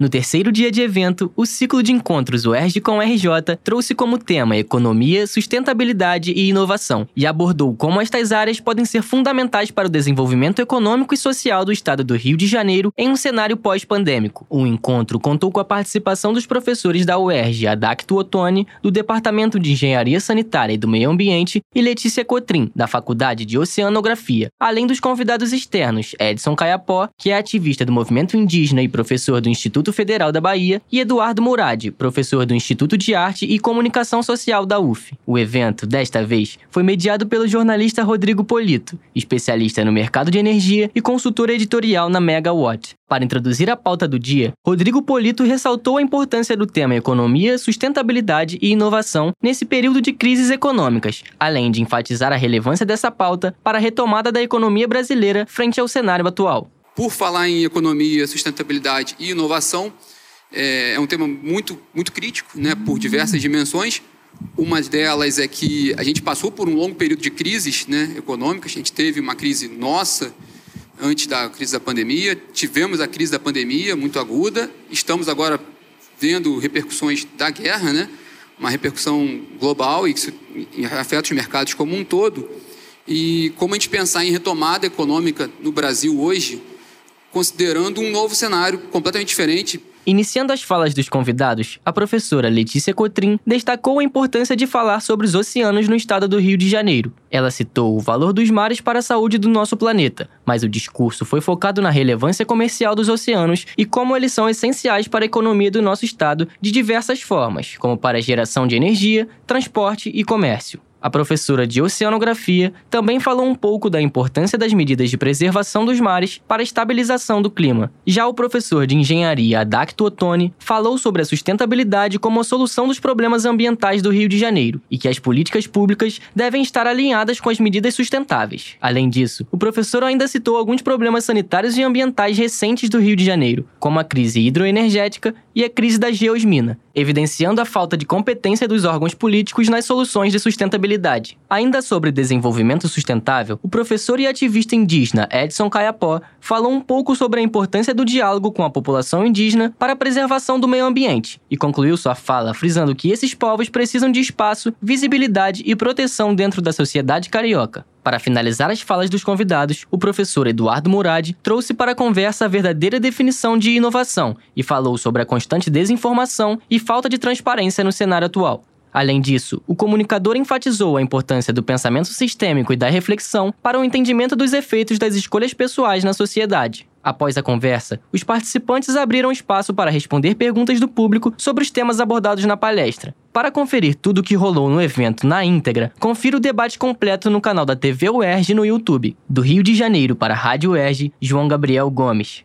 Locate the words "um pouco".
113.46-113.88, 146.72-147.14